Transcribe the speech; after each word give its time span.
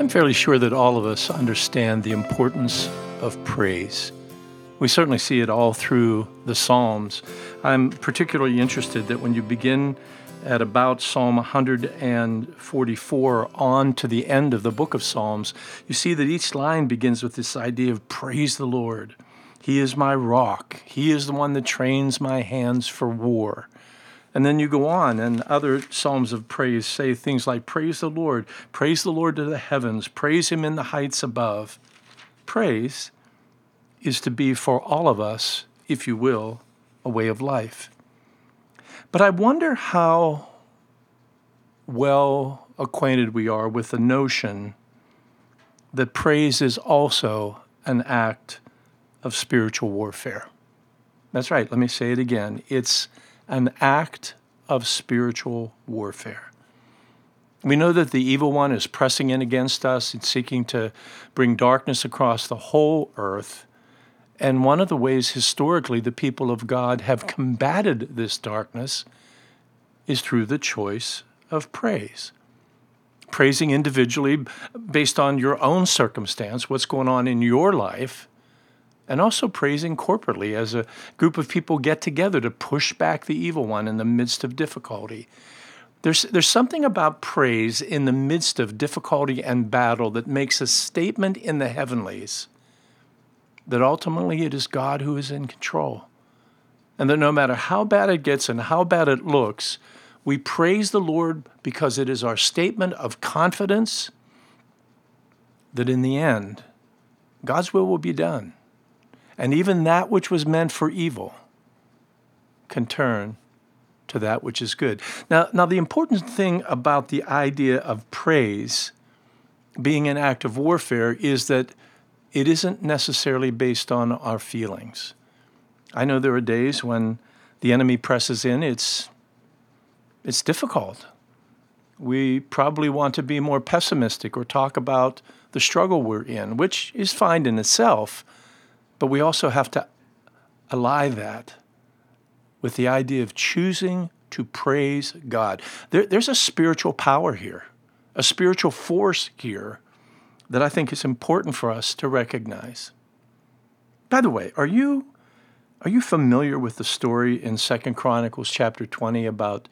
I'm 0.00 0.08
fairly 0.08 0.32
sure 0.32 0.58
that 0.58 0.72
all 0.72 0.96
of 0.96 1.04
us 1.04 1.28
understand 1.28 2.04
the 2.04 2.12
importance 2.12 2.88
of 3.20 3.36
praise. 3.44 4.12
We 4.78 4.88
certainly 4.88 5.18
see 5.18 5.42
it 5.42 5.50
all 5.50 5.74
through 5.74 6.26
the 6.46 6.54
Psalms. 6.54 7.22
I'm 7.62 7.90
particularly 7.90 8.60
interested 8.60 9.08
that 9.08 9.20
when 9.20 9.34
you 9.34 9.42
begin 9.42 9.96
at 10.42 10.62
about 10.62 11.02
Psalm 11.02 11.36
144 11.36 13.50
on 13.54 13.92
to 13.92 14.08
the 14.08 14.26
end 14.26 14.54
of 14.54 14.62
the 14.62 14.70
book 14.70 14.94
of 14.94 15.02
Psalms, 15.02 15.52
you 15.86 15.94
see 15.94 16.14
that 16.14 16.24
each 16.24 16.54
line 16.54 16.86
begins 16.86 17.22
with 17.22 17.34
this 17.34 17.54
idea 17.54 17.92
of 17.92 18.08
praise 18.08 18.56
the 18.56 18.66
Lord. 18.66 19.16
He 19.60 19.80
is 19.80 19.98
my 19.98 20.14
rock. 20.14 20.80
He 20.86 21.10
is 21.10 21.26
the 21.26 21.34
one 21.34 21.52
that 21.52 21.66
trains 21.66 22.22
my 22.22 22.40
hands 22.40 22.88
for 22.88 23.10
war. 23.10 23.68
And 24.32 24.46
then 24.46 24.60
you 24.60 24.68
go 24.68 24.86
on, 24.86 25.18
and 25.18 25.42
other 25.42 25.82
psalms 25.90 26.32
of 26.32 26.46
praise 26.46 26.86
say 26.86 27.14
things 27.14 27.46
like, 27.46 27.66
Praise 27.66 28.00
the 28.00 28.10
Lord, 28.10 28.46
praise 28.70 29.02
the 29.02 29.10
Lord 29.10 29.36
to 29.36 29.44
the 29.44 29.58
heavens, 29.58 30.06
praise 30.06 30.50
him 30.50 30.64
in 30.64 30.76
the 30.76 30.84
heights 30.84 31.22
above. 31.22 31.78
Praise 32.46 33.10
is 34.02 34.20
to 34.20 34.30
be 34.30 34.54
for 34.54 34.80
all 34.80 35.08
of 35.08 35.20
us, 35.20 35.64
if 35.88 36.06
you 36.06 36.16
will, 36.16 36.62
a 37.04 37.08
way 37.08 37.26
of 37.26 37.40
life. 37.40 37.90
But 39.12 39.20
I 39.20 39.30
wonder 39.30 39.74
how 39.74 40.48
well 41.86 42.68
acquainted 42.78 43.34
we 43.34 43.48
are 43.48 43.68
with 43.68 43.90
the 43.90 43.98
notion 43.98 44.74
that 45.92 46.14
praise 46.14 46.62
is 46.62 46.78
also 46.78 47.62
an 47.84 48.02
act 48.02 48.60
of 49.22 49.34
spiritual 49.34 49.90
warfare. 49.90 50.48
That's 51.32 51.50
right, 51.50 51.70
let 51.70 51.78
me 51.78 51.88
say 51.88 52.12
it 52.12 52.18
again. 52.18 52.62
It's 52.68 53.08
an 53.50 53.74
act 53.80 54.34
of 54.68 54.86
spiritual 54.86 55.74
warfare. 55.86 56.50
We 57.62 57.76
know 57.76 57.92
that 57.92 58.12
the 58.12 58.22
evil 58.22 58.52
one 58.52 58.72
is 58.72 58.86
pressing 58.86 59.28
in 59.28 59.42
against 59.42 59.84
us 59.84 60.14
and 60.14 60.24
seeking 60.24 60.64
to 60.66 60.92
bring 61.34 61.56
darkness 61.56 62.04
across 62.04 62.46
the 62.46 62.56
whole 62.56 63.10
earth. 63.18 63.66
And 64.38 64.64
one 64.64 64.80
of 64.80 64.88
the 64.88 64.96
ways 64.96 65.32
historically 65.32 66.00
the 66.00 66.12
people 66.12 66.50
of 66.50 66.66
God 66.66 67.02
have 67.02 67.26
combated 67.26 68.16
this 68.16 68.38
darkness 68.38 69.04
is 70.06 70.22
through 70.22 70.46
the 70.46 70.56
choice 70.56 71.24
of 71.50 71.70
praise. 71.72 72.32
Praising 73.30 73.70
individually 73.70 74.38
based 74.90 75.20
on 75.20 75.38
your 75.38 75.62
own 75.62 75.86
circumstance, 75.86 76.70
what's 76.70 76.86
going 76.86 77.08
on 77.08 77.28
in 77.28 77.42
your 77.42 77.72
life, 77.72 78.26
and 79.10 79.20
also 79.20 79.48
praising 79.48 79.96
corporately 79.96 80.54
as 80.54 80.72
a 80.72 80.86
group 81.16 81.36
of 81.36 81.48
people 81.48 81.78
get 81.78 82.00
together 82.00 82.40
to 82.40 82.50
push 82.50 82.92
back 82.92 83.26
the 83.26 83.36
evil 83.36 83.66
one 83.66 83.88
in 83.88 83.96
the 83.96 84.04
midst 84.04 84.44
of 84.44 84.54
difficulty. 84.54 85.26
There's, 86.02 86.22
there's 86.22 86.48
something 86.48 86.84
about 86.84 87.20
praise 87.20 87.82
in 87.82 88.04
the 88.04 88.12
midst 88.12 88.60
of 88.60 88.78
difficulty 88.78 89.42
and 89.42 89.68
battle 89.68 90.12
that 90.12 90.28
makes 90.28 90.60
a 90.60 90.66
statement 90.68 91.36
in 91.36 91.58
the 91.58 91.68
heavenlies 91.68 92.46
that 93.66 93.82
ultimately 93.82 94.42
it 94.44 94.54
is 94.54 94.68
God 94.68 95.02
who 95.02 95.16
is 95.16 95.32
in 95.32 95.46
control. 95.46 96.04
And 96.96 97.10
that 97.10 97.16
no 97.16 97.32
matter 97.32 97.54
how 97.54 97.82
bad 97.82 98.10
it 98.10 98.22
gets 98.22 98.48
and 98.48 98.60
how 98.60 98.84
bad 98.84 99.08
it 99.08 99.26
looks, 99.26 99.78
we 100.24 100.38
praise 100.38 100.92
the 100.92 101.00
Lord 101.00 101.42
because 101.64 101.98
it 101.98 102.08
is 102.08 102.22
our 102.22 102.36
statement 102.36 102.92
of 102.94 103.20
confidence 103.20 104.12
that 105.74 105.88
in 105.88 106.02
the 106.02 106.16
end, 106.16 106.62
God's 107.44 107.72
will 107.72 107.86
will 107.86 107.98
be 107.98 108.12
done. 108.12 108.52
And 109.40 109.54
even 109.54 109.84
that 109.84 110.10
which 110.10 110.30
was 110.30 110.44
meant 110.44 110.70
for 110.70 110.90
evil 110.90 111.34
can 112.68 112.84
turn 112.84 113.38
to 114.08 114.18
that 114.18 114.44
which 114.44 114.60
is 114.60 114.74
good. 114.74 115.00
Now, 115.30 115.48
now 115.54 115.64
the 115.64 115.78
important 115.78 116.28
thing 116.28 116.62
about 116.68 117.08
the 117.08 117.24
idea 117.24 117.78
of 117.78 118.08
praise 118.10 118.92
being 119.80 120.06
an 120.06 120.18
act 120.18 120.44
of 120.44 120.58
warfare 120.58 121.14
is 121.14 121.46
that 121.46 121.72
it 122.34 122.46
isn't 122.46 122.82
necessarily 122.82 123.50
based 123.50 123.90
on 123.90 124.12
our 124.12 124.38
feelings. 124.38 125.14
I 125.94 126.04
know 126.04 126.18
there 126.18 126.34
are 126.34 126.42
days 126.42 126.84
when 126.84 127.18
the 127.60 127.72
enemy 127.72 127.96
presses 127.96 128.44
in, 128.44 128.62
it's, 128.62 129.08
it's 130.22 130.42
difficult. 130.42 131.06
We 131.98 132.40
probably 132.40 132.90
want 132.90 133.14
to 133.14 133.22
be 133.22 133.40
more 133.40 133.60
pessimistic 133.60 134.36
or 134.36 134.44
talk 134.44 134.76
about 134.76 135.22
the 135.52 135.60
struggle 135.60 136.02
we're 136.02 136.22
in, 136.24 136.58
which 136.58 136.92
is 136.94 137.14
fine 137.14 137.46
in 137.46 137.58
itself, 137.58 138.22
but 139.00 139.06
we 139.06 139.20
also 139.20 139.48
have 139.48 139.68
to 139.72 139.88
ally 140.70 141.08
that 141.08 141.54
with 142.62 142.76
the 142.76 142.86
idea 142.86 143.24
of 143.24 143.34
choosing 143.34 144.10
to 144.30 144.44
praise 144.44 145.14
God. 145.28 145.62
There, 145.88 146.06
there's 146.06 146.28
a 146.28 146.34
spiritual 146.34 146.92
power 146.92 147.34
here, 147.34 147.64
a 148.14 148.22
spiritual 148.22 148.70
force 148.70 149.30
here 149.36 149.80
that 150.48 150.62
I 150.62 150.68
think 150.68 150.92
is 150.92 151.04
important 151.04 151.56
for 151.56 151.70
us 151.72 151.94
to 151.94 152.06
recognize. 152.06 152.92
By 154.08 154.20
the 154.20 154.30
way, 154.30 154.52
are 154.56 154.66
you 154.66 155.06
are 155.82 155.90
you 155.90 156.02
familiar 156.02 156.58
with 156.58 156.76
the 156.76 156.84
story 156.84 157.42
in 157.42 157.56
Second 157.56 157.94
Chronicles 157.94 158.50
chapter 158.50 158.84
20 158.84 159.24
about 159.24 159.66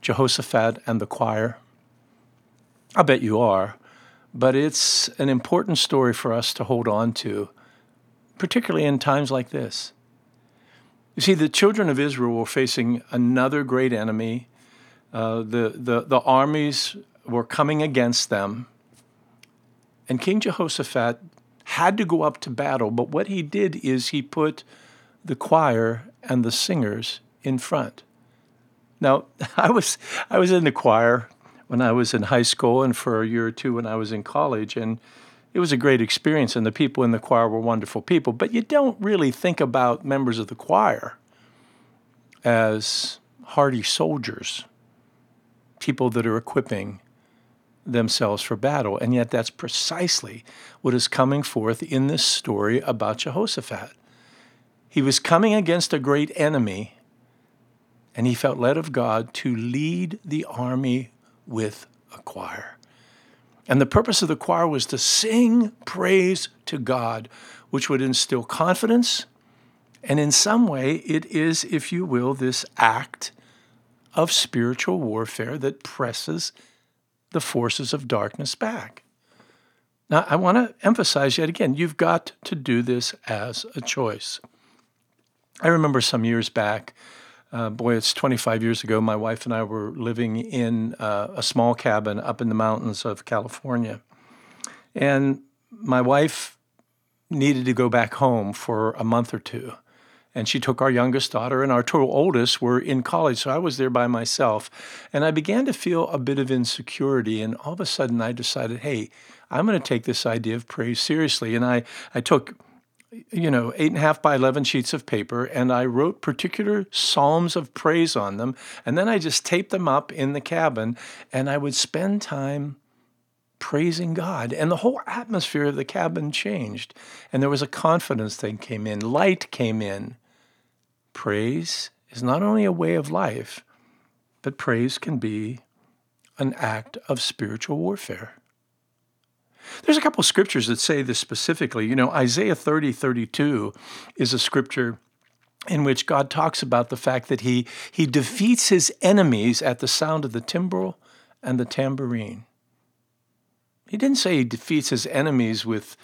Jehoshaphat 0.00 0.80
and 0.86 1.00
the 1.00 1.06
choir? 1.06 1.58
I 2.94 3.02
bet 3.02 3.22
you 3.22 3.40
are, 3.40 3.74
but 4.32 4.54
it's 4.54 5.08
an 5.18 5.28
important 5.28 5.78
story 5.78 6.14
for 6.14 6.32
us 6.32 6.54
to 6.54 6.64
hold 6.64 6.86
on 6.86 7.12
to, 7.14 7.48
particularly 8.38 8.86
in 8.86 8.98
times 8.98 9.30
like 9.30 9.50
this. 9.50 9.92
You 11.16 11.22
see, 11.22 11.34
the 11.34 11.48
children 11.48 11.88
of 11.88 11.98
Israel 11.98 12.34
were 12.34 12.46
facing 12.46 13.02
another 13.10 13.64
great 13.64 13.92
enemy. 13.92 14.46
Uh, 15.12 15.38
the, 15.38 15.72
the, 15.74 16.02
the 16.02 16.20
armies 16.20 16.96
were 17.26 17.44
coming 17.44 17.82
against 17.82 18.30
them. 18.30 18.66
And 20.08 20.20
King 20.20 20.40
Jehoshaphat 20.40 21.20
had 21.64 21.98
to 21.98 22.04
go 22.04 22.22
up 22.22 22.38
to 22.40 22.50
battle, 22.50 22.90
but 22.90 23.10
what 23.10 23.26
he 23.26 23.42
did 23.42 23.76
is 23.84 24.08
he 24.08 24.22
put 24.22 24.64
the 25.24 25.36
choir 25.36 26.04
and 26.22 26.44
the 26.44 26.52
singers 26.52 27.20
in 27.42 27.58
front. 27.58 28.02
Now, 29.00 29.26
I 29.56 29.70
was 29.70 29.98
I 30.30 30.38
was 30.38 30.50
in 30.50 30.64
the 30.64 30.72
choir 30.72 31.28
when 31.66 31.82
I 31.82 31.92
was 31.92 32.14
in 32.14 32.22
high 32.24 32.42
school 32.42 32.82
and 32.82 32.96
for 32.96 33.22
a 33.22 33.26
year 33.26 33.46
or 33.46 33.52
two 33.52 33.74
when 33.74 33.86
I 33.86 33.96
was 33.96 34.12
in 34.12 34.22
college 34.22 34.76
and 34.76 34.98
it 35.58 35.60
was 35.60 35.72
a 35.72 35.76
great 35.76 36.00
experience 36.00 36.54
and 36.54 36.64
the 36.64 36.70
people 36.70 37.02
in 37.02 37.10
the 37.10 37.18
choir 37.18 37.48
were 37.48 37.58
wonderful 37.58 38.00
people, 38.00 38.32
but 38.32 38.54
you 38.54 38.62
don't 38.62 38.96
really 39.00 39.32
think 39.32 39.60
about 39.60 40.04
members 40.04 40.38
of 40.38 40.46
the 40.46 40.54
choir 40.54 41.18
as 42.44 43.18
hardy 43.42 43.82
soldiers, 43.82 44.66
people 45.80 46.10
that 46.10 46.24
are 46.28 46.36
equipping 46.36 47.00
themselves 47.84 48.40
for 48.40 48.54
battle. 48.54 48.98
And 48.98 49.12
yet, 49.12 49.32
that's 49.32 49.50
precisely 49.50 50.44
what 50.80 50.94
is 50.94 51.08
coming 51.08 51.42
forth 51.42 51.82
in 51.82 52.06
this 52.06 52.24
story 52.24 52.78
about 52.82 53.18
Jehoshaphat. 53.18 53.90
He 54.88 55.02
was 55.02 55.18
coming 55.18 55.54
against 55.54 55.92
a 55.92 55.98
great 55.98 56.30
enemy, 56.36 56.98
and 58.14 58.28
he 58.28 58.34
felt 58.34 58.58
led 58.58 58.76
of 58.76 58.92
God 58.92 59.34
to 59.34 59.56
lead 59.56 60.20
the 60.24 60.44
army 60.44 61.10
with 61.48 61.88
a 62.16 62.22
choir. 62.22 62.77
And 63.68 63.80
the 63.80 63.86
purpose 63.86 64.22
of 64.22 64.28
the 64.28 64.36
choir 64.36 64.66
was 64.66 64.86
to 64.86 64.98
sing 64.98 65.72
praise 65.84 66.48
to 66.66 66.78
God, 66.78 67.28
which 67.70 67.90
would 67.90 68.00
instill 68.00 68.42
confidence. 68.42 69.26
And 70.02 70.18
in 70.18 70.32
some 70.32 70.66
way, 70.66 70.96
it 70.96 71.26
is, 71.26 71.64
if 71.64 71.92
you 71.92 72.06
will, 72.06 72.32
this 72.32 72.64
act 72.78 73.30
of 74.14 74.32
spiritual 74.32 74.98
warfare 75.00 75.58
that 75.58 75.84
presses 75.84 76.52
the 77.32 77.40
forces 77.40 77.92
of 77.92 78.08
darkness 78.08 78.54
back. 78.54 79.02
Now, 80.08 80.24
I 80.28 80.36
want 80.36 80.56
to 80.56 80.86
emphasize 80.86 81.36
yet 81.36 81.50
again 81.50 81.74
you've 81.74 81.98
got 81.98 82.32
to 82.44 82.54
do 82.54 82.80
this 82.80 83.14
as 83.26 83.66
a 83.76 83.82
choice. 83.82 84.40
I 85.60 85.68
remember 85.68 86.00
some 86.00 86.24
years 86.24 86.48
back, 86.48 86.94
uh, 87.52 87.70
boy, 87.70 87.94
it's 87.96 88.12
25 88.12 88.62
years 88.62 88.84
ago, 88.84 89.00
my 89.00 89.16
wife 89.16 89.44
and 89.44 89.54
I 89.54 89.62
were 89.62 89.90
living 89.90 90.36
in 90.36 90.94
uh, 90.98 91.28
a 91.34 91.42
small 91.42 91.74
cabin 91.74 92.20
up 92.20 92.40
in 92.40 92.48
the 92.48 92.54
mountains 92.54 93.04
of 93.04 93.24
California. 93.24 94.00
And 94.94 95.42
my 95.70 96.00
wife 96.00 96.58
needed 97.30 97.64
to 97.66 97.72
go 97.72 97.88
back 97.88 98.14
home 98.14 98.52
for 98.52 98.92
a 98.92 99.04
month 99.04 99.32
or 99.32 99.38
two 99.38 99.72
and 100.38 100.48
she 100.48 100.60
took 100.60 100.80
our 100.80 100.90
youngest 100.90 101.32
daughter, 101.32 101.64
and 101.64 101.72
our 101.72 101.82
two 101.82 101.98
oldest 101.98 102.62
were 102.62 102.78
in 102.78 103.02
college. 103.02 103.38
So 103.38 103.50
I 103.50 103.58
was 103.58 103.76
there 103.76 103.90
by 103.90 104.06
myself. 104.06 104.70
And 105.12 105.24
I 105.24 105.32
began 105.32 105.64
to 105.64 105.72
feel 105.72 106.06
a 106.08 106.18
bit 106.18 106.38
of 106.38 106.48
insecurity. 106.48 107.42
And 107.42 107.56
all 107.56 107.72
of 107.72 107.80
a 107.80 107.86
sudden, 107.86 108.20
I 108.20 108.30
decided, 108.30 108.80
hey, 108.80 109.10
I'm 109.50 109.66
going 109.66 109.80
to 109.80 109.84
take 109.84 110.04
this 110.04 110.26
idea 110.26 110.54
of 110.54 110.68
praise 110.68 111.00
seriously. 111.00 111.56
And 111.56 111.64
I, 111.64 111.82
I 112.14 112.20
took 112.20 112.54
you 113.30 113.50
know, 113.50 113.72
eight 113.76 113.88
and 113.88 113.96
a 113.96 114.00
half 114.00 114.20
by 114.20 114.34
11 114.34 114.64
sheets 114.64 114.92
of 114.92 115.06
paper, 115.06 115.44
and 115.44 115.72
I 115.72 115.86
wrote 115.86 116.20
particular 116.20 116.86
psalms 116.90 117.56
of 117.56 117.72
praise 117.74 118.16
on 118.16 118.36
them. 118.36 118.54
And 118.84 118.98
then 118.98 119.08
I 119.08 119.18
just 119.18 119.46
taped 119.46 119.70
them 119.70 119.88
up 119.88 120.12
in 120.12 120.32
the 120.32 120.40
cabin, 120.40 120.96
and 121.32 121.48
I 121.48 121.56
would 121.56 121.74
spend 121.74 122.20
time 122.20 122.76
praising 123.58 124.14
God. 124.14 124.52
And 124.52 124.70
the 124.70 124.76
whole 124.76 125.00
atmosphere 125.06 125.64
of 125.64 125.76
the 125.76 125.84
cabin 125.84 126.32
changed. 126.32 126.94
And 127.32 127.42
there 127.42 127.50
was 127.50 127.62
a 127.62 127.66
confidence 127.66 128.36
thing 128.36 128.58
came 128.58 128.86
in, 128.86 129.00
light 129.00 129.50
came 129.50 129.82
in. 129.82 130.16
Praise 131.12 131.90
is 132.10 132.22
not 132.22 132.42
only 132.42 132.64
a 132.64 132.72
way 132.72 132.94
of 132.94 133.10
life, 133.10 133.64
but 134.42 134.58
praise 134.58 134.98
can 134.98 135.18
be 135.18 135.60
an 136.38 136.54
act 136.54 136.96
of 137.08 137.20
spiritual 137.20 137.78
warfare. 137.78 138.37
There's 139.84 139.96
a 139.96 140.00
couple 140.00 140.20
of 140.20 140.26
scriptures 140.26 140.66
that 140.66 140.78
say 140.78 141.02
this 141.02 141.18
specifically. 141.18 141.86
You 141.86 141.96
know, 141.96 142.10
Isaiah 142.10 142.54
30, 142.54 142.92
32 142.92 143.72
is 144.16 144.32
a 144.32 144.38
scripture 144.38 144.98
in 145.68 145.84
which 145.84 146.06
God 146.06 146.30
talks 146.30 146.62
about 146.62 146.88
the 146.88 146.96
fact 146.96 147.28
that 147.28 147.42
he, 147.42 147.66
he 147.90 148.06
defeats 148.06 148.68
his 148.68 148.92
enemies 149.02 149.60
at 149.60 149.80
the 149.80 149.88
sound 149.88 150.24
of 150.24 150.32
the 150.32 150.40
timbrel 150.40 150.98
and 151.42 151.58
the 151.58 151.64
tambourine. 151.64 152.44
He 153.88 153.96
didn't 153.96 154.18
say 154.18 154.36
he 154.36 154.44
defeats 154.44 154.90
his 154.90 155.06
enemies 155.06 155.64
with, 155.64 155.96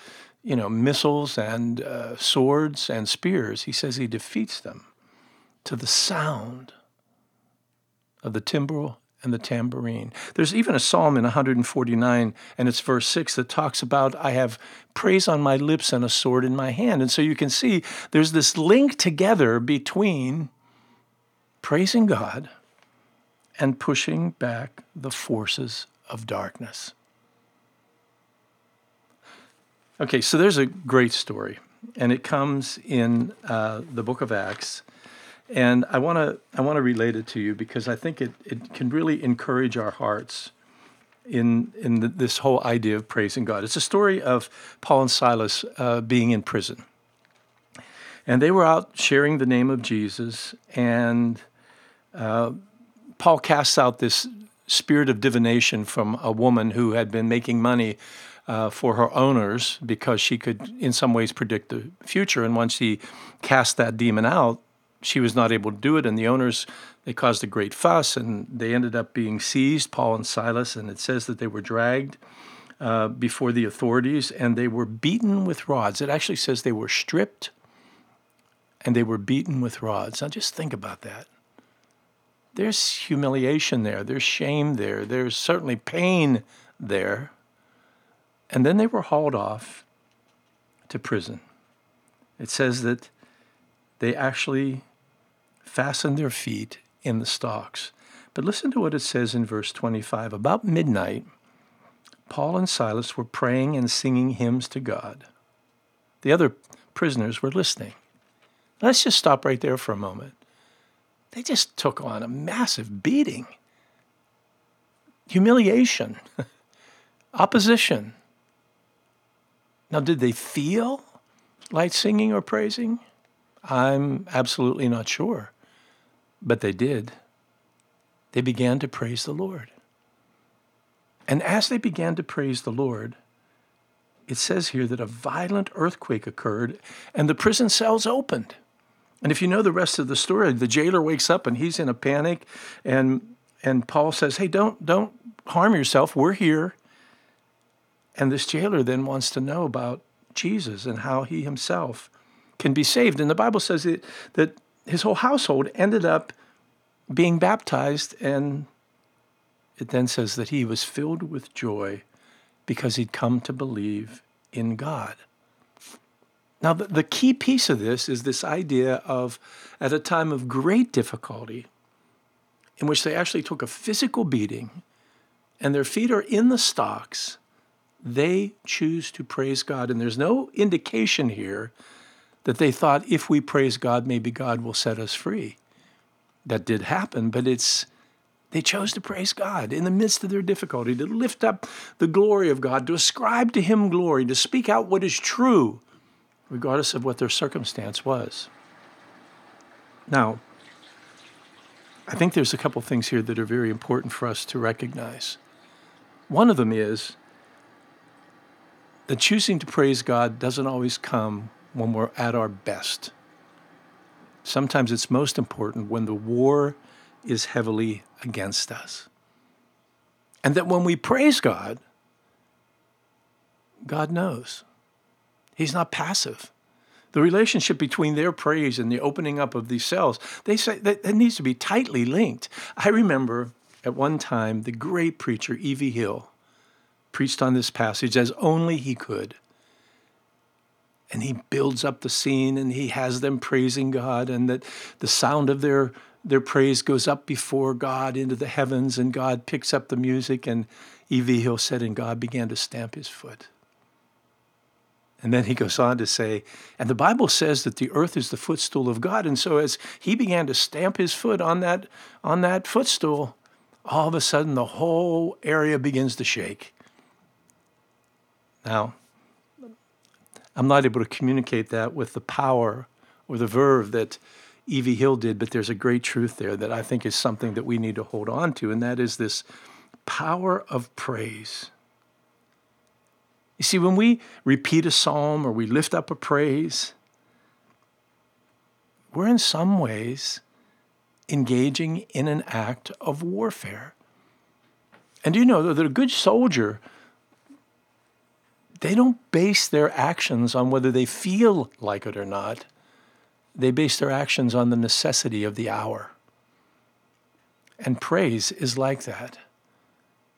you 0.42 0.56
know, 0.56 0.68
missiles 0.68 1.36
and 1.36 1.80
uh, 1.80 2.16
swords 2.16 2.88
and 2.88 3.08
spears. 3.08 3.62
He 3.64 3.72
says 3.72 3.96
he 3.96 4.06
defeats 4.06 4.60
them 4.60 4.86
to 5.64 5.76
the 5.76 5.86
sound 5.86 6.72
of 8.22 8.32
the 8.32 8.40
timbrel 8.40 8.98
and 9.24 9.32
the 9.32 9.38
tambourine. 9.38 10.12
There's 10.34 10.54
even 10.54 10.74
a 10.74 10.80
psalm 10.80 11.16
in 11.16 11.24
149, 11.24 12.34
and 12.58 12.68
it's 12.68 12.80
verse 12.80 13.06
6 13.08 13.36
that 13.36 13.48
talks 13.48 13.82
about, 13.82 14.14
I 14.16 14.32
have 14.32 14.58
praise 14.92 15.26
on 15.26 15.40
my 15.40 15.56
lips 15.56 15.92
and 15.92 16.04
a 16.04 16.08
sword 16.08 16.44
in 16.44 16.54
my 16.54 16.70
hand. 16.70 17.02
And 17.02 17.10
so 17.10 17.22
you 17.22 17.34
can 17.34 17.50
see 17.50 17.82
there's 18.12 18.32
this 18.32 18.56
link 18.56 18.96
together 18.96 19.58
between 19.58 20.50
praising 21.62 22.06
God 22.06 22.50
and 23.58 23.78
pushing 23.78 24.30
back 24.32 24.84
the 24.94 25.10
forces 25.10 25.86
of 26.08 26.26
darkness. 26.26 26.92
Okay, 30.00 30.20
so 30.20 30.36
there's 30.36 30.58
a 30.58 30.66
great 30.66 31.12
story, 31.12 31.58
and 31.96 32.10
it 32.10 32.24
comes 32.24 32.78
in 32.84 33.32
uh, 33.44 33.80
the 33.92 34.02
book 34.02 34.20
of 34.20 34.32
Acts. 34.32 34.82
And 35.50 35.84
I 35.90 35.98
want 35.98 36.16
to 36.16 36.40
I 36.58 36.62
want 36.62 36.76
to 36.76 36.82
relate 36.82 37.16
it 37.16 37.26
to 37.28 37.40
you 37.40 37.54
because 37.54 37.86
I 37.86 37.96
think 37.96 38.20
it, 38.20 38.32
it 38.44 38.72
can 38.72 38.88
really 38.88 39.22
encourage 39.22 39.76
our 39.76 39.90
hearts 39.90 40.52
in 41.26 41.72
in 41.78 42.00
the, 42.00 42.08
this 42.08 42.38
whole 42.38 42.62
idea 42.64 42.96
of 42.96 43.08
praising 43.08 43.44
God. 43.44 43.64
It's 43.64 43.76
a 43.76 43.80
story 43.80 44.22
of 44.22 44.48
Paul 44.80 45.02
and 45.02 45.10
Silas 45.10 45.64
uh, 45.76 46.00
being 46.00 46.30
in 46.30 46.42
prison, 46.42 46.84
and 48.26 48.40
they 48.40 48.50
were 48.50 48.64
out 48.64 48.90
sharing 48.94 49.38
the 49.38 49.46
name 49.46 49.68
of 49.68 49.82
Jesus, 49.82 50.54
and 50.74 51.40
uh, 52.14 52.52
Paul 53.18 53.38
casts 53.38 53.76
out 53.76 53.98
this 53.98 54.26
spirit 54.66 55.10
of 55.10 55.20
divination 55.20 55.84
from 55.84 56.18
a 56.22 56.32
woman 56.32 56.70
who 56.70 56.92
had 56.92 57.10
been 57.10 57.28
making 57.28 57.60
money 57.60 57.98
uh, 58.46 58.70
for 58.70 58.94
her 58.94 59.12
owners 59.14 59.78
because 59.84 60.20
she 60.20 60.38
could, 60.38 60.70
in 60.80 60.92
some 60.92 61.14
ways, 61.14 61.32
predict 61.32 61.68
the 61.68 61.90
future. 62.04 62.44
And 62.44 62.56
once 62.56 62.78
he 62.78 62.98
cast 63.42 63.76
that 63.76 63.96
demon 63.96 64.26
out, 64.26 64.60
she 65.04 65.20
was 65.20 65.34
not 65.34 65.52
able 65.52 65.70
to 65.70 65.76
do 65.76 65.96
it, 65.96 66.06
and 66.06 66.18
the 66.18 66.28
owners 66.28 66.66
they 67.04 67.12
caused 67.12 67.44
a 67.44 67.46
great 67.46 67.74
fuss, 67.74 68.16
and 68.16 68.46
they 68.50 68.74
ended 68.74 68.96
up 68.96 69.12
being 69.12 69.38
seized, 69.38 69.90
Paul 69.90 70.14
and 70.14 70.26
Silas, 70.26 70.76
and 70.76 70.88
it 70.88 70.98
says 70.98 71.26
that 71.26 71.38
they 71.38 71.46
were 71.46 71.60
dragged 71.60 72.16
uh, 72.80 73.08
before 73.08 73.52
the 73.52 73.64
authorities, 73.64 74.30
and 74.30 74.56
they 74.56 74.68
were 74.68 74.86
beaten 74.86 75.44
with 75.44 75.68
rods. 75.68 76.00
It 76.00 76.08
actually 76.08 76.36
says 76.36 76.62
they 76.62 76.72
were 76.72 76.88
stripped, 76.88 77.50
and 78.80 78.96
they 78.96 79.02
were 79.02 79.18
beaten 79.18 79.60
with 79.60 79.82
rods. 79.82 80.22
Now 80.22 80.28
just 80.28 80.54
think 80.54 80.72
about 80.72 81.02
that. 81.02 81.26
There's 82.54 82.96
humiliation 82.96 83.82
there. 83.82 84.04
There's 84.04 84.22
shame 84.22 84.74
there. 84.74 85.04
There's 85.04 85.36
certainly 85.36 85.76
pain 85.76 86.44
there. 86.78 87.32
And 88.48 88.64
then 88.64 88.76
they 88.76 88.86
were 88.86 89.02
hauled 89.02 89.34
off 89.34 89.84
to 90.88 90.98
prison. 90.98 91.40
It 92.38 92.48
says 92.48 92.82
that 92.82 93.10
they 93.98 94.14
actually 94.14 94.82
fastened 95.74 96.16
their 96.16 96.30
feet 96.30 96.78
in 97.02 97.18
the 97.18 97.26
stocks. 97.26 97.90
But 98.32 98.44
listen 98.44 98.70
to 98.70 98.80
what 98.80 98.94
it 98.94 99.00
says 99.00 99.34
in 99.34 99.44
verse 99.44 99.72
25. 99.72 100.32
About 100.32 100.64
midnight, 100.64 101.24
Paul 102.28 102.56
and 102.56 102.68
Silas 102.68 103.16
were 103.16 103.24
praying 103.24 103.76
and 103.76 103.90
singing 103.90 104.30
hymns 104.30 104.68
to 104.68 104.78
God. 104.78 105.24
The 106.22 106.30
other 106.30 106.54
prisoners 106.94 107.42
were 107.42 107.50
listening. 107.50 107.94
Let's 108.80 109.02
just 109.02 109.18
stop 109.18 109.44
right 109.44 109.60
there 109.60 109.76
for 109.76 109.90
a 109.90 109.96
moment. 109.96 110.34
They 111.32 111.42
just 111.42 111.76
took 111.76 112.00
on 112.00 112.22
a 112.22 112.28
massive 112.28 113.02
beating, 113.02 113.48
humiliation, 115.26 116.20
opposition. 117.34 118.14
Now, 119.90 119.98
did 119.98 120.20
they 120.20 120.30
feel 120.30 121.02
like 121.72 121.92
singing 121.92 122.32
or 122.32 122.42
praising? 122.42 123.00
I'm 123.64 124.28
absolutely 124.32 124.88
not 124.88 125.08
sure. 125.08 125.50
But 126.44 126.60
they 126.60 126.72
did. 126.72 127.12
They 128.32 128.42
began 128.42 128.78
to 128.80 128.88
praise 128.88 129.24
the 129.24 129.32
Lord. 129.32 129.70
And 131.26 131.42
as 131.42 131.68
they 131.68 131.78
began 131.78 132.14
to 132.16 132.22
praise 132.22 132.62
the 132.62 132.72
Lord, 132.72 133.16
it 134.28 134.36
says 134.36 134.68
here 134.68 134.86
that 134.86 135.00
a 135.00 135.06
violent 135.06 135.70
earthquake 135.74 136.26
occurred 136.26 136.78
and 137.14 137.28
the 137.28 137.34
prison 137.34 137.68
cells 137.68 138.06
opened. 138.06 138.54
And 139.22 139.32
if 139.32 139.40
you 139.40 139.48
know 139.48 139.62
the 139.62 139.72
rest 139.72 139.98
of 139.98 140.08
the 140.08 140.16
story, 140.16 140.52
the 140.52 140.68
jailer 140.68 141.00
wakes 141.00 141.30
up 141.30 141.46
and 141.46 141.56
he's 141.56 141.78
in 141.78 141.88
a 141.88 141.94
panic 141.94 142.46
and 142.84 143.22
and 143.62 143.88
Paul 143.88 144.12
says, 144.12 144.36
"Hey, 144.36 144.46
don't 144.46 144.84
don't 144.84 145.12
harm 145.46 145.74
yourself. 145.74 146.14
We're 146.14 146.34
here." 146.34 146.74
And 148.16 148.30
this 148.30 148.44
jailer 148.46 148.82
then 148.82 149.06
wants 149.06 149.30
to 149.30 149.40
know 149.40 149.64
about 149.64 150.02
Jesus 150.34 150.84
and 150.84 151.00
how 151.00 151.22
he 151.22 151.42
himself 151.42 152.10
can 152.58 152.74
be 152.74 152.84
saved. 152.84 153.20
And 153.20 153.30
the 153.30 153.34
Bible 153.34 153.60
says 153.60 153.86
it, 153.86 154.04
that 154.34 154.58
his 154.86 155.02
whole 155.02 155.14
household 155.14 155.70
ended 155.74 156.04
up 156.04 156.32
being 157.12 157.38
baptized, 157.38 158.14
and 158.20 158.66
it 159.78 159.88
then 159.88 160.06
says 160.06 160.36
that 160.36 160.48
he 160.48 160.64
was 160.64 160.84
filled 160.84 161.22
with 161.22 161.54
joy 161.54 162.02
because 162.66 162.96
he'd 162.96 163.12
come 163.12 163.40
to 163.40 163.52
believe 163.52 164.22
in 164.52 164.76
God. 164.76 165.16
Now, 166.62 166.72
the, 166.72 166.84
the 166.84 167.02
key 167.02 167.34
piece 167.34 167.68
of 167.68 167.78
this 167.78 168.08
is 168.08 168.22
this 168.22 168.42
idea 168.42 168.96
of 169.04 169.38
at 169.80 169.92
a 169.92 169.98
time 169.98 170.32
of 170.32 170.48
great 170.48 170.92
difficulty, 170.92 171.66
in 172.78 172.86
which 172.86 173.02
they 173.04 173.14
actually 173.14 173.42
took 173.42 173.62
a 173.62 173.66
physical 173.66 174.24
beating 174.24 174.82
and 175.60 175.74
their 175.74 175.84
feet 175.84 176.10
are 176.10 176.20
in 176.20 176.48
the 176.48 176.58
stocks, 176.58 177.38
they 178.04 178.52
choose 178.66 179.10
to 179.12 179.24
praise 179.24 179.62
God. 179.62 179.90
And 179.90 180.00
there's 180.00 180.18
no 180.18 180.50
indication 180.54 181.30
here 181.30 181.72
that 182.44 182.58
they 182.58 182.70
thought 182.70 183.10
if 183.10 183.28
we 183.28 183.40
praise 183.40 183.76
God, 183.76 184.06
maybe 184.06 184.30
God 184.30 184.60
will 184.60 184.74
set 184.74 184.98
us 184.98 185.14
free. 185.14 185.56
That 186.46 186.64
did 186.64 186.82
happen, 186.82 187.30
but 187.30 187.46
it's 187.46 187.86
they 188.50 188.62
chose 188.62 188.92
to 188.92 189.00
praise 189.00 189.32
God 189.32 189.72
in 189.72 189.82
the 189.82 189.90
midst 189.90 190.22
of 190.22 190.30
their 190.30 190.40
difficulty, 190.40 190.94
to 190.94 191.06
lift 191.06 191.42
up 191.42 191.66
the 191.98 192.06
glory 192.06 192.50
of 192.50 192.60
God, 192.60 192.86
to 192.86 192.94
ascribe 192.94 193.50
to 193.54 193.60
Him 193.60 193.88
glory, 193.88 194.24
to 194.26 194.34
speak 194.36 194.68
out 194.68 194.86
what 194.86 195.02
is 195.02 195.18
true, 195.18 195.80
regardless 196.48 196.94
of 196.94 197.04
what 197.04 197.18
their 197.18 197.28
circumstance 197.28 198.04
was. 198.04 198.48
Now, 200.06 200.38
I 202.06 202.14
think 202.14 202.34
there's 202.34 202.54
a 202.54 202.56
couple 202.56 202.80
things 202.80 203.08
here 203.08 203.22
that 203.22 203.40
are 203.40 203.44
very 203.44 203.70
important 203.70 204.12
for 204.12 204.28
us 204.28 204.44
to 204.44 204.58
recognize. 204.60 205.36
One 206.28 206.48
of 206.48 206.56
them 206.56 206.72
is 206.72 207.16
that 209.08 209.18
choosing 209.18 209.58
to 209.58 209.66
praise 209.66 210.02
God 210.02 210.38
doesn't 210.38 210.66
always 210.66 210.96
come 210.96 211.50
when 211.74 211.92
we're 211.92 212.10
at 212.16 212.34
our 212.34 212.48
best. 212.48 213.10
Sometimes 214.42 214.92
it's 214.92 215.10
most 215.10 215.38
important 215.38 215.90
when 215.90 216.06
the 216.06 216.14
war 216.14 216.76
is 217.26 217.46
heavily 217.46 218.02
against 218.22 218.70
us. 218.70 219.08
And 220.42 220.54
that 220.54 220.66
when 220.66 220.84
we 220.84 220.96
praise 220.96 221.40
God, 221.40 221.78
God 223.86 224.10
knows. 224.10 224.64
He's 225.54 225.72
not 225.72 225.90
passive. 225.90 226.52
The 227.12 227.22
relationship 227.22 227.78
between 227.78 228.16
their 228.16 228.32
praise 228.32 228.78
and 228.78 228.90
the 228.90 229.00
opening 229.00 229.38
up 229.38 229.54
of 229.54 229.68
these 229.68 229.84
cells, 229.84 230.18
they 230.44 230.56
say 230.56 230.78
that, 230.80 231.02
that 231.02 231.14
needs 231.14 231.36
to 231.36 231.42
be 231.42 231.54
tightly 231.54 232.04
linked. 232.04 232.48
I 232.76 232.88
remember 232.88 233.52
at 233.84 233.94
one 233.94 234.18
time 234.18 234.62
the 234.62 234.72
great 234.72 235.18
preacher, 235.18 235.54
E.V. 235.54 235.90
Hill, 235.90 236.28
preached 237.12 237.40
on 237.40 237.54
this 237.54 237.70
passage 237.70 238.16
as 238.16 238.32
only 238.32 238.76
he 238.76 238.94
could 238.94 239.36
and 241.14 241.22
he 241.22 241.36
builds 241.48 241.84
up 241.84 242.00
the 242.00 242.08
scene 242.08 242.58
and 242.58 242.72
he 242.72 242.88
has 242.88 243.20
them 243.20 243.38
praising 243.38 243.92
God 243.92 244.28
and 244.28 244.50
that 244.50 244.64
the 244.98 245.06
sound 245.06 245.48
of 245.48 245.60
their 245.60 245.92
their 246.24 246.40
praise 246.40 246.82
goes 246.82 247.06
up 247.06 247.24
before 247.26 247.74
God 247.74 248.16
into 248.16 248.34
the 248.34 248.46
heavens 248.46 248.98
and 248.98 249.12
God 249.12 249.46
picks 249.46 249.72
up 249.72 249.88
the 249.88 249.96
music 249.96 250.46
and 250.46 250.66
E.V. 251.10 251.40
Hill 251.40 251.58
said 251.58 251.82
and 251.82 251.94
God 251.94 252.18
began 252.18 252.48
to 252.48 252.56
stamp 252.56 252.94
his 252.94 253.08
foot. 253.08 253.48
And 255.22 255.32
then 255.32 255.44
he 255.44 255.54
goes 255.54 255.78
on 255.78 255.98
to 255.98 256.06
say, 256.06 256.44
and 256.78 256.88
the 256.88 256.94
Bible 256.94 257.28
says 257.28 257.62
that 257.64 257.76
the 257.76 257.90
earth 257.92 258.16
is 258.16 258.30
the 258.30 258.36
footstool 258.36 258.88
of 258.88 259.00
God. 259.02 259.26
And 259.26 259.38
so 259.38 259.58
as 259.58 259.78
he 260.00 260.14
began 260.14 260.46
to 260.46 260.54
stamp 260.54 260.96
his 260.96 261.14
foot 261.14 261.40
on 261.40 261.60
that 261.60 261.86
on 262.24 262.40
that 262.40 262.66
footstool, 262.66 263.36
all 263.84 264.08
of 264.08 264.14
a 264.14 264.20
sudden 264.20 264.54
the 264.54 264.64
whole 264.64 265.36
area 265.42 265.78
begins 265.78 266.16
to 266.16 266.24
shake. 266.24 266.74
Now, 268.64 268.94
I'm 270.56 270.68
not 270.68 270.84
able 270.84 271.02
to 271.02 271.08
communicate 271.08 271.70
that 271.70 271.94
with 271.94 272.14
the 272.14 272.20
power 272.20 272.86
or 273.28 273.38
the 273.38 273.46
verve 273.46 273.92
that 273.92 274.18
E.V. 274.66 274.94
Hill 274.94 275.16
did, 275.16 275.38
but 275.38 275.50
there's 275.50 275.68
a 275.68 275.74
great 275.74 276.02
truth 276.02 276.36
there 276.36 276.56
that 276.56 276.72
I 276.72 276.82
think 276.82 277.04
is 277.04 277.14
something 277.14 277.54
that 277.54 277.66
we 277.66 277.78
need 277.78 277.96
to 277.96 278.02
hold 278.02 278.28
on 278.28 278.52
to, 278.54 278.70
and 278.70 278.82
that 278.82 278.98
is 278.98 279.16
this 279.16 279.44
power 280.06 280.64
of 280.68 280.94
praise. 280.96 281.70
You 283.58 283.62
see, 283.62 283.78
when 283.78 283.96
we 283.96 284.20
repeat 284.44 284.86
a 284.86 284.90
psalm 284.90 285.46
or 285.46 285.52
we 285.52 285.66
lift 285.66 285.94
up 285.94 286.10
a 286.10 286.14
praise, 286.14 286.94
we're 289.12 289.28
in 289.28 289.38
some 289.38 289.78
ways 289.78 290.40
engaging 291.28 291.98
in 292.10 292.26
an 292.28 292.42
act 292.46 292.90
of 293.00 293.22
warfare. 293.22 293.94
And 295.24 295.32
do 295.32 295.40
you 295.40 295.46
know 295.46 295.72
that 295.72 295.86
a 295.86 295.88
good 295.88 296.10
soldier, 296.10 296.80
they 298.84 298.94
don't 298.94 299.16
base 299.30 299.66
their 299.66 299.90
actions 299.92 300.54
on 300.54 300.68
whether 300.68 300.92
they 300.92 301.06
feel 301.06 301.70
like 301.80 302.04
it 302.04 302.18
or 302.18 302.26
not. 302.26 302.66
They 303.56 303.70
base 303.70 303.98
their 303.98 304.10
actions 304.10 304.54
on 304.54 304.68
the 304.68 304.76
necessity 304.76 305.42
of 305.42 305.54
the 305.54 305.70
hour. 305.70 306.10
And 307.78 307.98
praise 307.98 308.52
is 308.52 308.76
like 308.76 309.04
that. 309.04 309.38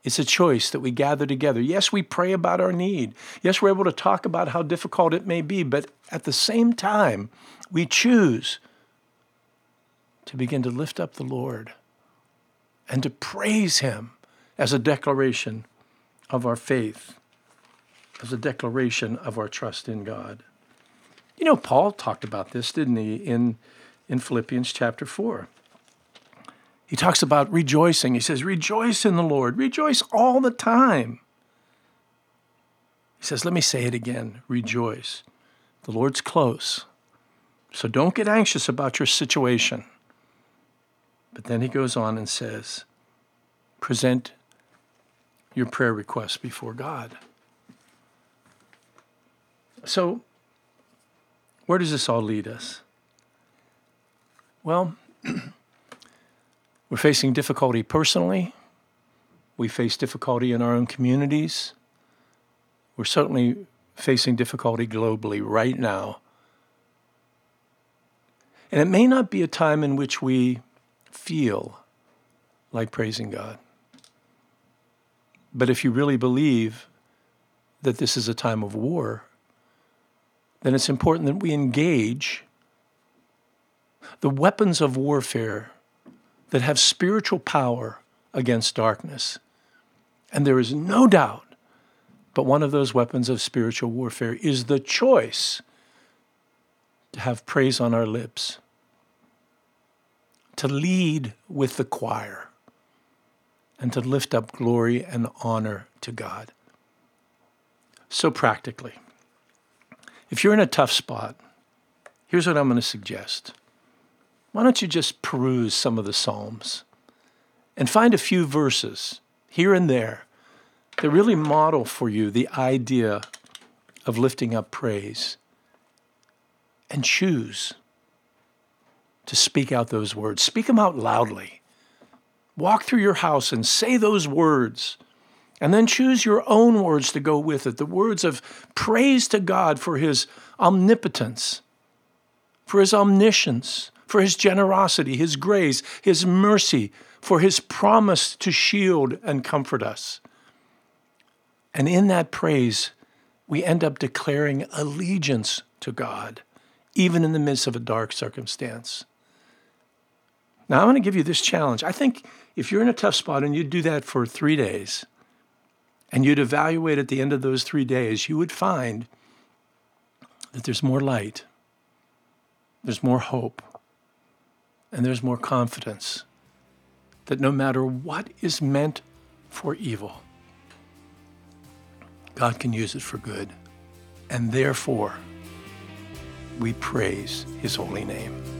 It's 0.04 0.20
a 0.20 0.24
choice 0.24 0.70
that 0.70 0.78
we 0.78 0.92
gather 0.92 1.26
together. 1.26 1.60
Yes, 1.60 1.90
we 1.90 2.02
pray 2.02 2.30
about 2.30 2.60
our 2.60 2.70
need. 2.70 3.14
Yes, 3.42 3.60
we're 3.60 3.70
able 3.70 3.82
to 3.82 3.90
talk 3.90 4.24
about 4.24 4.50
how 4.50 4.62
difficult 4.62 5.12
it 5.12 5.26
may 5.26 5.42
be, 5.42 5.64
but 5.64 5.90
at 6.12 6.22
the 6.22 6.32
same 6.32 6.72
time, 6.72 7.30
we 7.68 7.84
choose 7.84 8.60
to 10.26 10.36
begin 10.36 10.62
to 10.62 10.70
lift 10.70 11.00
up 11.00 11.14
the 11.14 11.24
Lord 11.24 11.72
and 12.88 13.02
to 13.02 13.10
praise 13.10 13.80
Him 13.80 14.12
as 14.56 14.72
a 14.72 14.78
declaration 14.78 15.64
of 16.30 16.46
our 16.46 16.54
faith, 16.54 17.15
as 18.22 18.32
a 18.32 18.36
declaration 18.36 19.16
of 19.18 19.38
our 19.38 19.48
trust 19.48 19.88
in 19.88 20.04
God. 20.04 20.42
You 21.36 21.44
know, 21.44 21.56
Paul 21.56 21.92
talked 21.92 22.24
about 22.24 22.50
this, 22.50 22.72
didn't 22.72 22.96
he, 22.96 23.16
in, 23.16 23.58
in 24.08 24.18
Philippians 24.18 24.72
chapter 24.72 25.04
4. 25.04 25.48
He 26.86 26.96
talks 26.96 27.22
about 27.22 27.52
rejoicing. 27.52 28.14
He 28.14 28.20
says, 28.20 28.44
Rejoice 28.44 29.04
in 29.04 29.16
the 29.16 29.22
Lord, 29.22 29.58
rejoice 29.58 30.02
all 30.12 30.40
the 30.40 30.52
time. 30.52 31.20
He 33.18 33.26
says, 33.26 33.44
Let 33.44 33.54
me 33.54 33.60
say 33.60 33.84
it 33.84 33.94
again 33.94 34.42
rejoice. 34.48 35.22
The 35.82 35.92
Lord's 35.92 36.20
close. 36.20 36.84
So 37.72 37.88
don't 37.88 38.14
get 38.14 38.28
anxious 38.28 38.68
about 38.68 38.98
your 38.98 39.06
situation. 39.06 39.84
But 41.32 41.44
then 41.44 41.60
he 41.60 41.68
goes 41.68 41.96
on 41.96 42.16
and 42.16 42.28
says, 42.28 42.84
Present 43.80 44.32
your 45.54 45.66
prayer 45.66 45.92
requests 45.92 46.38
before 46.38 46.72
God. 46.72 47.18
So, 49.86 50.20
where 51.66 51.78
does 51.78 51.92
this 51.92 52.08
all 52.08 52.20
lead 52.20 52.48
us? 52.48 52.80
Well, 54.64 54.96
we're 56.90 56.96
facing 56.96 57.32
difficulty 57.32 57.84
personally. 57.84 58.52
We 59.56 59.68
face 59.68 59.96
difficulty 59.96 60.52
in 60.52 60.60
our 60.60 60.74
own 60.74 60.86
communities. 60.86 61.72
We're 62.96 63.04
certainly 63.04 63.66
facing 63.94 64.34
difficulty 64.34 64.88
globally 64.88 65.40
right 65.42 65.78
now. 65.78 66.20
And 68.72 68.80
it 68.80 68.86
may 68.86 69.06
not 69.06 69.30
be 69.30 69.42
a 69.42 69.46
time 69.46 69.84
in 69.84 69.94
which 69.94 70.20
we 70.20 70.60
feel 71.12 71.78
like 72.72 72.90
praising 72.90 73.30
God. 73.30 73.58
But 75.54 75.70
if 75.70 75.84
you 75.84 75.92
really 75.92 76.16
believe 76.16 76.88
that 77.82 77.98
this 77.98 78.16
is 78.16 78.28
a 78.28 78.34
time 78.34 78.64
of 78.64 78.74
war, 78.74 79.24
then 80.62 80.74
it's 80.74 80.88
important 80.88 81.26
that 81.26 81.40
we 81.40 81.52
engage 81.52 82.44
the 84.20 84.30
weapons 84.30 84.80
of 84.80 84.96
warfare 84.96 85.70
that 86.50 86.62
have 86.62 86.78
spiritual 86.78 87.38
power 87.38 88.00
against 88.32 88.74
darkness. 88.74 89.38
And 90.32 90.46
there 90.46 90.58
is 90.58 90.72
no 90.72 91.06
doubt 91.06 91.46
but 92.36 92.44
one 92.44 92.62
of 92.62 92.70
those 92.70 92.92
weapons 92.92 93.30
of 93.30 93.40
spiritual 93.40 93.90
warfare 93.90 94.34
is 94.34 94.66
the 94.66 94.78
choice 94.78 95.62
to 97.12 97.20
have 97.20 97.46
praise 97.46 97.80
on 97.80 97.94
our 97.94 98.04
lips, 98.04 98.58
to 100.56 100.68
lead 100.68 101.32
with 101.48 101.78
the 101.78 101.84
choir, 101.86 102.50
and 103.80 103.90
to 103.94 104.02
lift 104.02 104.34
up 104.34 104.52
glory 104.52 105.02
and 105.02 105.28
honor 105.42 105.88
to 106.02 106.12
God. 106.12 106.52
So, 108.10 108.30
practically, 108.30 108.92
if 110.30 110.42
you're 110.42 110.54
in 110.54 110.60
a 110.60 110.66
tough 110.66 110.90
spot, 110.90 111.36
here's 112.26 112.46
what 112.46 112.56
I'm 112.56 112.68
going 112.68 112.76
to 112.76 112.82
suggest. 112.82 113.52
Why 114.52 114.62
don't 114.62 114.80
you 114.80 114.88
just 114.88 115.22
peruse 115.22 115.74
some 115.74 115.98
of 115.98 116.04
the 116.04 116.12
Psalms 116.12 116.84
and 117.76 117.90
find 117.90 118.14
a 118.14 118.18
few 118.18 118.46
verses 118.46 119.20
here 119.48 119.74
and 119.74 119.88
there 119.88 120.24
that 120.98 121.10
really 121.10 121.34
model 121.34 121.84
for 121.84 122.08
you 122.08 122.30
the 122.30 122.48
idea 122.56 123.20
of 124.06 124.16
lifting 124.16 124.54
up 124.54 124.70
praise 124.70 125.36
and 126.90 127.04
choose 127.04 127.74
to 129.26 129.36
speak 129.36 129.72
out 129.72 129.88
those 129.88 130.14
words. 130.14 130.42
Speak 130.42 130.66
them 130.66 130.78
out 130.78 130.96
loudly. 130.96 131.60
Walk 132.56 132.84
through 132.84 133.00
your 133.00 133.14
house 133.14 133.52
and 133.52 133.66
say 133.66 133.96
those 133.96 134.26
words 134.26 134.96
and 135.60 135.72
then 135.72 135.86
choose 135.86 136.24
your 136.24 136.44
own 136.46 136.82
words 136.82 137.12
to 137.12 137.20
go 137.20 137.38
with 137.38 137.66
it 137.66 137.76
the 137.76 137.86
words 137.86 138.24
of 138.24 138.42
praise 138.74 139.26
to 139.28 139.40
God 139.40 139.80
for 139.80 139.96
his 139.96 140.26
omnipotence, 140.60 141.62
for 142.66 142.80
his 142.80 142.92
omniscience, 142.92 143.90
for 144.06 144.20
his 144.20 144.36
generosity, 144.36 145.16
his 145.16 145.36
grace, 145.36 145.82
his 146.02 146.26
mercy, 146.26 146.92
for 147.20 147.40
his 147.40 147.58
promise 147.58 148.36
to 148.36 148.52
shield 148.52 149.18
and 149.22 149.42
comfort 149.42 149.82
us. 149.82 150.20
And 151.74 151.88
in 151.88 152.06
that 152.08 152.30
praise, 152.30 152.92
we 153.46 153.64
end 153.64 153.84
up 153.84 153.98
declaring 153.98 154.66
allegiance 154.72 155.62
to 155.80 155.92
God, 155.92 156.42
even 156.94 157.24
in 157.24 157.32
the 157.32 157.38
midst 157.38 157.66
of 157.66 157.76
a 157.76 157.80
dark 157.80 158.12
circumstance. 158.12 159.04
Now, 160.68 160.80
I 160.80 160.84
want 160.84 160.96
to 160.96 161.02
give 161.02 161.16
you 161.16 161.22
this 161.22 161.40
challenge. 161.40 161.84
I 161.84 161.92
think 161.92 162.24
if 162.56 162.72
you're 162.72 162.82
in 162.82 162.88
a 162.88 162.92
tough 162.92 163.14
spot 163.14 163.44
and 163.44 163.54
you 163.54 163.62
do 163.62 163.82
that 163.82 164.04
for 164.04 164.26
three 164.26 164.56
days, 164.56 165.04
and 166.16 166.24
you'd 166.24 166.38
evaluate 166.38 166.96
at 166.96 167.08
the 167.08 167.20
end 167.20 167.30
of 167.30 167.42
those 167.42 167.62
three 167.62 167.84
days, 167.84 168.26
you 168.26 168.38
would 168.38 168.50
find 168.50 169.06
that 170.52 170.64
there's 170.64 170.82
more 170.82 170.98
light, 170.98 171.44
there's 172.82 173.02
more 173.02 173.18
hope, 173.18 173.60
and 174.90 175.04
there's 175.04 175.22
more 175.22 175.36
confidence 175.36 176.24
that 177.26 177.38
no 177.38 177.52
matter 177.52 177.84
what 177.84 178.30
is 178.40 178.62
meant 178.62 179.02
for 179.50 179.74
evil, 179.74 180.22
God 182.34 182.58
can 182.58 182.72
use 182.72 182.94
it 182.94 183.02
for 183.02 183.18
good. 183.18 183.50
And 184.30 184.52
therefore, 184.52 185.18
we 186.58 186.72
praise 186.72 187.44
his 187.60 187.74
holy 187.74 188.06
name. 188.06 188.55